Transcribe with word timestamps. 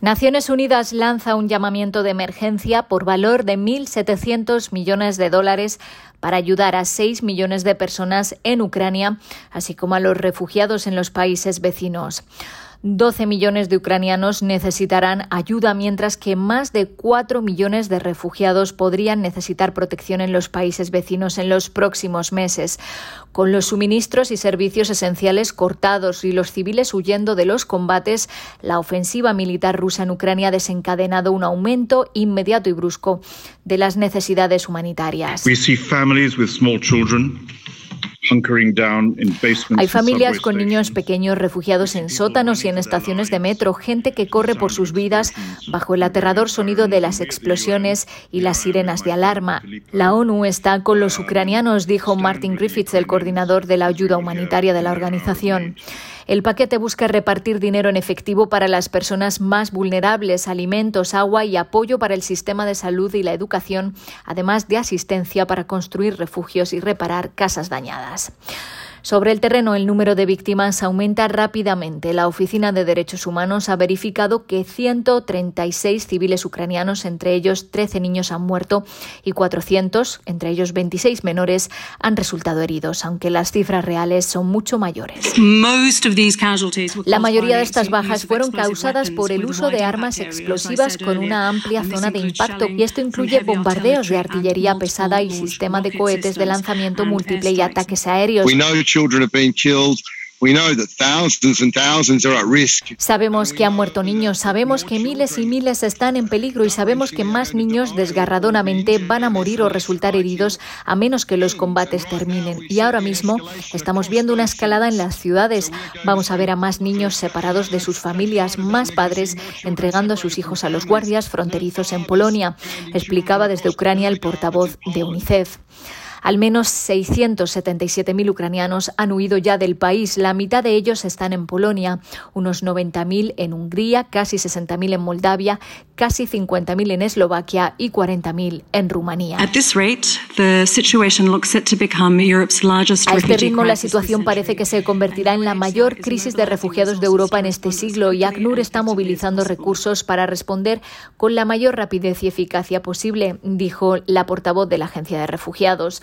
Naciones 0.00 0.48
Unidas 0.48 0.92
lanza 0.92 1.34
un 1.34 1.48
llamamiento 1.48 2.02
de 2.02 2.10
emergencia 2.10 2.84
por 2.84 3.04
valor 3.04 3.44
de 3.44 3.58
1.700 3.58 4.72
millones 4.72 5.18
de 5.18 5.28
dólares 5.28 5.78
para 6.20 6.38
ayudar 6.38 6.74
a 6.74 6.84
6 6.84 7.22
millones 7.22 7.64
de 7.64 7.74
personas 7.74 8.36
en 8.42 8.62
Ucrania, 8.62 9.18
así 9.50 9.74
como 9.74 9.94
a 9.94 10.00
los 10.00 10.16
refugiados 10.16 10.86
en 10.86 10.96
los 10.96 11.10
países 11.10 11.60
vecinos. 11.60 12.24
12 12.82 13.26
millones 13.26 13.68
de 13.68 13.76
ucranianos 13.76 14.42
necesitarán 14.42 15.26
ayuda, 15.28 15.74
mientras 15.74 16.16
que 16.16 16.34
más 16.34 16.72
de 16.72 16.86
4 16.86 17.42
millones 17.42 17.90
de 17.90 17.98
refugiados 17.98 18.72
podrían 18.72 19.20
necesitar 19.20 19.74
protección 19.74 20.22
en 20.22 20.32
los 20.32 20.48
países 20.48 20.90
vecinos 20.90 21.36
en 21.36 21.50
los 21.50 21.68
próximos 21.68 22.32
meses. 22.32 22.78
Con 23.32 23.52
los 23.52 23.66
suministros 23.66 24.30
y 24.30 24.38
servicios 24.38 24.88
esenciales 24.88 25.52
cortados 25.52 26.24
y 26.24 26.32
los 26.32 26.52
civiles 26.52 26.94
huyendo 26.94 27.34
de 27.34 27.44
los 27.44 27.66
combates, 27.66 28.30
la 28.62 28.78
ofensiva 28.78 29.34
militar 29.34 29.78
rusa 29.78 30.04
en 30.04 30.10
Ucrania 30.12 30.48
ha 30.48 30.50
desencadenado 30.50 31.32
un 31.32 31.44
aumento 31.44 32.10
inmediato 32.14 32.70
y 32.70 32.72
brusco 32.72 33.20
de 33.66 33.76
las 33.76 33.98
necesidades 33.98 34.70
humanitarias. 34.70 35.44
Hay 39.76 39.88
familias 39.88 40.40
con 40.40 40.56
niños 40.56 40.90
pequeños 40.90 41.36
refugiados 41.36 41.96
en 41.96 42.08
sótanos 42.08 42.64
y 42.64 42.68
en 42.68 42.78
estaciones 42.78 43.30
de 43.30 43.40
metro, 43.40 43.74
gente 43.74 44.12
que 44.12 44.28
corre 44.28 44.54
por 44.54 44.72
sus 44.72 44.92
vidas 44.92 45.32
bajo 45.68 45.94
el 45.94 46.02
aterrador 46.02 46.48
sonido 46.48 46.88
de 46.88 47.00
las 47.00 47.20
explosiones 47.20 48.06
y 48.30 48.42
las 48.42 48.58
sirenas 48.58 49.04
de 49.04 49.12
alarma. 49.12 49.62
La 49.92 50.14
ONU 50.14 50.44
está 50.44 50.82
con 50.82 51.00
los 51.00 51.18
ucranianos, 51.18 51.86
dijo 51.86 52.16
Martin 52.16 52.56
Griffiths, 52.56 52.94
el 52.94 53.06
coordinador 53.06 53.66
de 53.66 53.76
la 53.76 53.86
ayuda 53.86 54.16
humanitaria 54.16 54.74
de 54.74 54.82
la 54.82 54.92
organización. 54.92 55.76
El 56.30 56.44
paquete 56.44 56.78
busca 56.78 57.08
repartir 57.08 57.58
dinero 57.58 57.88
en 57.88 57.96
efectivo 57.96 58.48
para 58.48 58.68
las 58.68 58.88
personas 58.88 59.40
más 59.40 59.72
vulnerables, 59.72 60.46
alimentos, 60.46 61.12
agua 61.12 61.44
y 61.44 61.56
apoyo 61.56 61.98
para 61.98 62.14
el 62.14 62.22
sistema 62.22 62.64
de 62.66 62.76
salud 62.76 63.12
y 63.14 63.24
la 63.24 63.32
educación, 63.32 63.96
además 64.24 64.68
de 64.68 64.76
asistencia 64.76 65.48
para 65.48 65.66
construir 65.66 66.18
refugios 66.18 66.72
y 66.72 66.78
reparar 66.78 67.32
casas 67.34 67.68
dañadas. 67.68 68.30
Sobre 69.02 69.32
el 69.32 69.40
terreno, 69.40 69.74
el 69.74 69.86
número 69.86 70.14
de 70.14 70.26
víctimas 70.26 70.82
aumenta 70.82 71.26
rápidamente. 71.28 72.12
La 72.12 72.28
Oficina 72.28 72.72
de 72.72 72.84
Derechos 72.84 73.26
Humanos 73.26 73.68
ha 73.68 73.76
verificado 73.76 74.46
que 74.46 74.64
136 74.64 76.06
civiles 76.06 76.44
ucranianos, 76.44 77.04
entre 77.04 77.34
ellos 77.34 77.70
13 77.70 78.00
niños, 78.00 78.30
han 78.30 78.42
muerto 78.42 78.84
y 79.24 79.32
400, 79.32 80.20
entre 80.26 80.50
ellos 80.50 80.72
26 80.72 81.24
menores, 81.24 81.70
han 81.98 82.16
resultado 82.16 82.60
heridos, 82.60 83.04
aunque 83.04 83.30
las 83.30 83.52
cifras 83.52 83.84
reales 83.84 84.26
son 84.26 84.46
mucho 84.46 84.78
mayores. 84.78 85.38
La 87.06 87.18
mayoría 87.18 87.56
de 87.56 87.62
estas 87.62 87.88
bajas 87.88 88.26
fueron 88.26 88.50
causadas 88.50 89.10
por 89.10 89.32
el 89.32 89.44
uso 89.44 89.70
de 89.70 89.82
armas 89.82 90.18
explosivas 90.18 90.98
con 90.98 91.18
una 91.18 91.48
amplia 91.48 91.84
zona 91.84 92.10
de 92.10 92.18
impacto 92.18 92.68
y 92.68 92.82
esto 92.82 93.00
incluye 93.00 93.40
bombardeos 93.40 94.08
de 94.08 94.18
artillería 94.18 94.74
pesada 94.76 95.22
y 95.22 95.30
sistema 95.30 95.80
de 95.80 95.96
cohetes 95.96 96.36
de 96.36 96.46
lanzamiento 96.46 97.06
múltiple 97.06 97.50
y 97.50 97.60
ataques 97.60 98.06
aéreos. 98.06 98.46
Sabemos 102.96 103.52
que 103.52 103.66
han 103.66 103.74
muerto 103.74 104.02
niños, 104.02 104.38
sabemos 104.38 104.84
que 104.84 104.98
miles 104.98 105.36
y 105.36 105.44
miles 105.44 105.82
están 105.82 106.16
en 106.16 106.28
peligro 106.28 106.64
y 106.64 106.70
sabemos 106.70 107.12
que 107.12 107.24
más 107.24 107.54
niños 107.54 107.94
desgarradoramente 107.94 108.96
van 108.96 109.22
a 109.22 109.28
morir 109.28 109.60
o 109.60 109.68
resultar 109.68 110.16
heridos 110.16 110.58
a 110.86 110.96
menos 110.96 111.26
que 111.26 111.36
los 111.36 111.54
combates 111.54 112.08
terminen. 112.08 112.58
Y 112.70 112.80
ahora 112.80 113.02
mismo 113.02 113.36
estamos 113.74 114.08
viendo 114.08 114.32
una 114.32 114.44
escalada 114.44 114.88
en 114.88 114.96
las 114.96 115.18
ciudades. 115.18 115.70
Vamos 116.04 116.30
a 116.30 116.38
ver 116.38 116.48
a 116.48 116.56
más 116.56 116.80
niños 116.80 117.16
separados 117.16 117.70
de 117.70 117.80
sus 117.80 117.98
familias, 117.98 118.56
más 118.56 118.92
padres 118.92 119.36
entregando 119.62 120.14
a 120.14 120.16
sus 120.16 120.38
hijos 120.38 120.64
a 120.64 120.70
los 120.70 120.86
guardias 120.86 121.28
fronterizos 121.28 121.92
en 121.92 122.06
Polonia, 122.06 122.56
explicaba 122.94 123.46
desde 123.46 123.68
Ucrania 123.68 124.08
el 124.08 124.20
portavoz 124.20 124.78
de 124.86 125.04
UNICEF. 125.04 125.58
Al 126.22 126.38
menos 126.38 126.68
677.000 126.68 128.30
ucranianos 128.30 128.90
han 128.96 129.12
huido 129.12 129.38
ya 129.38 129.58
del 129.58 129.76
país. 129.76 130.16
La 130.18 130.34
mitad 130.34 130.62
de 130.62 130.74
ellos 130.74 131.04
están 131.04 131.32
en 131.32 131.46
Polonia, 131.46 132.00
unos 132.34 132.62
90.000 132.62 133.34
en 133.36 133.52
Hungría, 133.52 134.04
casi 134.04 134.36
60.000 134.36 134.94
en 134.94 135.00
Moldavia, 135.00 135.60
casi 135.94 136.26
50.000 136.26 136.92
en 136.92 137.02
Eslovaquia 137.02 137.74
y 137.78 137.90
40.000 137.90 138.62
en 138.72 138.88
Rumanía. 138.88 139.38
A 143.12 143.16
este 143.16 143.36
ritmo, 143.36 143.64
la 143.64 143.76
situación 143.76 144.24
parece 144.24 144.56
que 144.56 144.64
se 144.64 144.82
convertirá 144.82 145.34
en 145.34 145.44
la 145.44 145.54
mayor 145.54 145.98
crisis 145.98 146.34
de 146.36 146.46
refugiados 146.46 147.00
de 147.00 147.06
Europa 147.06 147.38
en 147.38 147.46
este 147.46 147.72
siglo 147.72 148.12
y 148.12 148.24
ACNUR 148.24 148.60
está 148.60 148.82
movilizando 148.82 149.44
recursos 149.44 150.04
para 150.04 150.26
responder 150.26 150.80
con 151.16 151.34
la 151.34 151.44
mayor 151.44 151.76
rapidez 151.76 152.22
y 152.22 152.28
eficacia 152.28 152.82
posible, 152.82 153.38
dijo 153.42 153.96
la 154.06 154.26
portavoz 154.26 154.68
de 154.68 154.78
la 154.78 154.86
Agencia 154.86 155.20
de 155.20 155.26
Refugiados. 155.26 156.02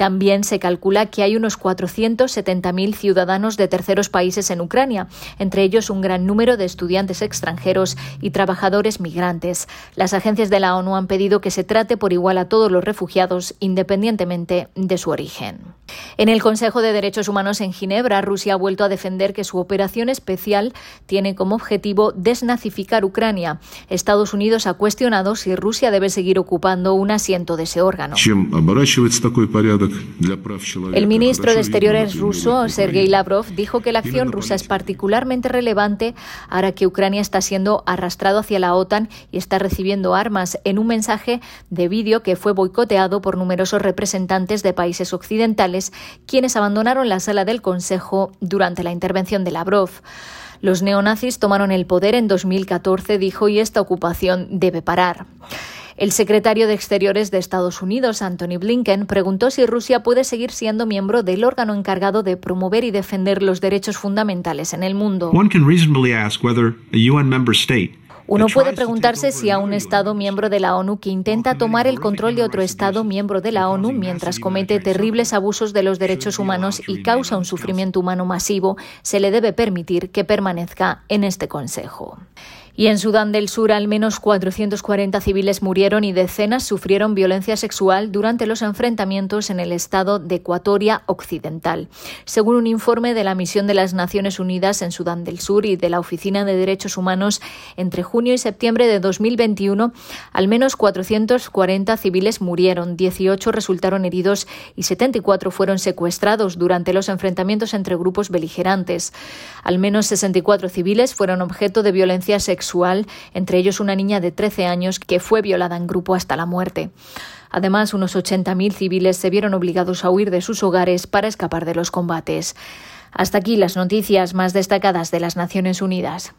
También 0.00 0.44
se 0.44 0.58
calcula 0.58 1.10
que 1.10 1.22
hay 1.22 1.36
unos 1.36 1.60
470.000 1.60 2.94
ciudadanos 2.94 3.58
de 3.58 3.68
terceros 3.68 4.08
países 4.08 4.50
en 4.50 4.62
Ucrania, 4.62 5.08
entre 5.38 5.62
ellos 5.62 5.90
un 5.90 6.00
gran 6.00 6.24
número 6.24 6.56
de 6.56 6.64
estudiantes 6.64 7.20
extranjeros 7.20 7.98
y 8.22 8.30
trabajadores 8.30 8.98
migrantes. 8.98 9.68
Las 9.96 10.14
agencias 10.14 10.48
de 10.48 10.58
la 10.58 10.74
ONU 10.74 10.96
han 10.96 11.06
pedido 11.06 11.42
que 11.42 11.50
se 11.50 11.64
trate 11.64 11.98
por 11.98 12.14
igual 12.14 12.38
a 12.38 12.48
todos 12.48 12.72
los 12.72 12.82
refugiados, 12.82 13.54
independientemente 13.60 14.68
de 14.74 14.96
su 14.96 15.10
origen. 15.10 15.58
En 16.16 16.30
el 16.30 16.40
Consejo 16.40 16.80
de 16.80 16.94
Derechos 16.94 17.28
Humanos 17.28 17.60
en 17.60 17.74
Ginebra, 17.74 18.22
Rusia 18.22 18.54
ha 18.54 18.56
vuelto 18.56 18.84
a 18.84 18.88
defender 18.88 19.34
que 19.34 19.44
su 19.44 19.58
operación 19.58 20.08
especial 20.08 20.72
tiene 21.04 21.34
como 21.34 21.56
objetivo 21.56 22.12
desnazificar 22.12 23.04
Ucrania. 23.04 23.60
Estados 23.90 24.32
Unidos 24.32 24.66
ha 24.66 24.72
cuestionado 24.74 25.36
si 25.36 25.54
Rusia 25.54 25.90
debe 25.90 26.08
seguir 26.08 26.38
ocupando 26.38 26.94
un 26.94 27.10
asiento 27.10 27.58
de 27.58 27.64
ese 27.64 27.82
órgano. 27.82 28.16
El 30.92 31.06
ministro 31.06 31.52
de 31.52 31.60
Exteriores 31.60 32.18
ruso, 32.18 32.68
Sergei 32.68 33.06
Lavrov, 33.06 33.46
dijo 33.54 33.80
que 33.80 33.92
la 33.92 34.00
acción 34.00 34.32
rusa 34.32 34.54
es 34.54 34.64
particularmente 34.64 35.48
relevante 35.48 36.14
ahora 36.48 36.72
que 36.72 36.86
Ucrania 36.86 37.20
está 37.20 37.40
siendo 37.40 37.82
arrastrado 37.86 38.38
hacia 38.38 38.58
la 38.58 38.74
OTAN 38.74 39.08
y 39.30 39.38
está 39.38 39.58
recibiendo 39.58 40.14
armas 40.14 40.58
en 40.64 40.78
un 40.78 40.86
mensaje 40.86 41.40
de 41.70 41.88
vídeo 41.88 42.22
que 42.22 42.36
fue 42.36 42.52
boicoteado 42.52 43.20
por 43.20 43.36
numerosos 43.36 43.82
representantes 43.82 44.62
de 44.62 44.72
países 44.72 45.12
occidentales, 45.12 45.92
quienes 46.26 46.56
abandonaron 46.56 47.08
la 47.08 47.20
sala 47.20 47.44
del 47.44 47.62
Consejo 47.62 48.32
durante 48.40 48.82
la 48.82 48.92
intervención 48.92 49.44
de 49.44 49.50
Lavrov. 49.50 49.90
Los 50.60 50.82
neonazis 50.82 51.38
tomaron 51.38 51.72
el 51.72 51.86
poder 51.86 52.14
en 52.14 52.28
2014, 52.28 53.18
dijo, 53.18 53.48
y 53.48 53.60
esta 53.60 53.80
ocupación 53.80 54.48
debe 54.50 54.82
parar. 54.82 55.26
El 56.00 56.12
secretario 56.12 56.66
de 56.66 56.72
Exteriores 56.72 57.30
de 57.30 57.36
Estados 57.36 57.82
Unidos, 57.82 58.22
Anthony 58.22 58.58
Blinken, 58.58 59.04
preguntó 59.04 59.50
si 59.50 59.66
Rusia 59.66 60.02
puede 60.02 60.24
seguir 60.24 60.50
siendo 60.50 60.86
miembro 60.86 61.22
del 61.22 61.44
órgano 61.44 61.74
encargado 61.74 62.22
de 62.22 62.38
promover 62.38 62.84
y 62.84 62.90
defender 62.90 63.42
los 63.42 63.60
derechos 63.60 63.98
fundamentales 63.98 64.72
en 64.72 64.82
el 64.82 64.94
mundo. 64.94 65.30
Uno 68.30 68.46
puede 68.46 68.72
preguntarse 68.74 69.32
si 69.32 69.50
a 69.50 69.58
un 69.58 69.72
Estado 69.72 70.14
miembro 70.14 70.48
de 70.48 70.60
la 70.60 70.76
ONU 70.76 71.00
que 71.00 71.10
intenta 71.10 71.58
tomar 71.58 71.88
el 71.88 71.98
control 71.98 72.36
de 72.36 72.44
otro 72.44 72.62
Estado 72.62 73.02
miembro 73.02 73.40
de 73.40 73.50
la 73.50 73.68
ONU 73.68 73.90
mientras 73.90 74.38
comete 74.38 74.78
terribles 74.78 75.32
abusos 75.32 75.72
de 75.72 75.82
los 75.82 75.98
derechos 75.98 76.38
humanos 76.38 76.80
y 76.86 77.02
causa 77.02 77.36
un 77.36 77.44
sufrimiento 77.44 77.98
humano 77.98 78.24
masivo, 78.26 78.76
se 79.02 79.18
le 79.18 79.32
debe 79.32 79.52
permitir 79.52 80.12
que 80.12 80.22
permanezca 80.22 81.02
en 81.08 81.24
este 81.24 81.48
Consejo. 81.48 82.18
Y 82.80 82.86
en 82.86 82.98
Sudán 82.98 83.32
del 83.32 83.48
Sur 83.48 83.72
al 83.72 83.88
menos 83.88 84.20
440 84.20 85.20
civiles 85.20 85.62
murieron 85.62 86.02
y 86.02 86.12
decenas 86.12 86.62
sufrieron 86.62 87.14
violencia 87.14 87.56
sexual 87.56 88.12
durante 88.12 88.46
los 88.46 88.62
enfrentamientos 88.62 89.50
en 89.50 89.60
el 89.60 89.72
estado 89.72 90.18
de 90.18 90.36
Ecuatoria 90.36 91.02
Occidental. 91.04 91.88
Según 92.24 92.56
un 92.56 92.66
informe 92.66 93.12
de 93.12 93.22
la 93.22 93.34
misión 93.34 93.66
de 93.66 93.74
las 93.74 93.92
Naciones 93.92 94.40
Unidas 94.40 94.82
en 94.82 94.92
Sudán 94.92 95.24
del 95.24 95.40
Sur 95.40 95.66
y 95.66 95.76
de 95.76 95.90
la 95.90 96.00
Oficina 96.00 96.44
de 96.44 96.56
Derechos 96.56 96.96
Humanos, 96.96 97.42
entre 97.76 98.02
junio 98.20 98.34
y 98.34 98.38
septiembre 98.38 98.86
de 98.86 99.00
2021, 99.00 99.94
al 100.34 100.46
menos 100.46 100.76
440 100.76 101.96
civiles 101.96 102.42
murieron, 102.42 102.94
18 102.94 103.50
resultaron 103.50 104.04
heridos 104.04 104.46
y 104.76 104.82
74 104.82 105.50
fueron 105.50 105.78
secuestrados 105.78 106.58
durante 106.58 106.92
los 106.92 107.08
enfrentamientos 107.08 107.72
entre 107.72 107.96
grupos 107.96 108.28
beligerantes. 108.28 109.14
Al 109.62 109.78
menos 109.78 110.04
64 110.04 110.68
civiles 110.68 111.14
fueron 111.14 111.40
objeto 111.40 111.82
de 111.82 111.92
violencia 111.92 112.40
sexual 112.40 113.06
entre 113.32 113.56
ellos 113.56 113.80
una 113.80 113.94
niña 113.94 114.20
de 114.20 114.32
13 114.32 114.66
años 114.66 115.00
que 115.00 115.18
fue 115.18 115.40
violada 115.40 115.78
en 115.78 115.86
grupo 115.86 116.14
hasta 116.14 116.36
la 116.36 116.44
muerte. 116.44 116.90
Además, 117.48 117.94
unos 117.94 118.16
80.000 118.16 118.74
civiles 118.74 119.16
se 119.16 119.30
vieron 119.30 119.54
obligados 119.54 120.04
a 120.04 120.10
huir 120.10 120.30
de 120.30 120.42
sus 120.42 120.62
hogares 120.62 121.06
para 121.06 121.26
escapar 121.26 121.64
de 121.64 121.74
los 121.74 121.90
combates. 121.90 122.54
Hasta 123.12 123.38
aquí 123.38 123.56
las 123.56 123.76
noticias 123.76 124.34
más 124.34 124.52
destacadas 124.52 125.10
de 125.10 125.20
las 125.20 125.36
Naciones 125.36 125.80
Unidas. 125.80 126.34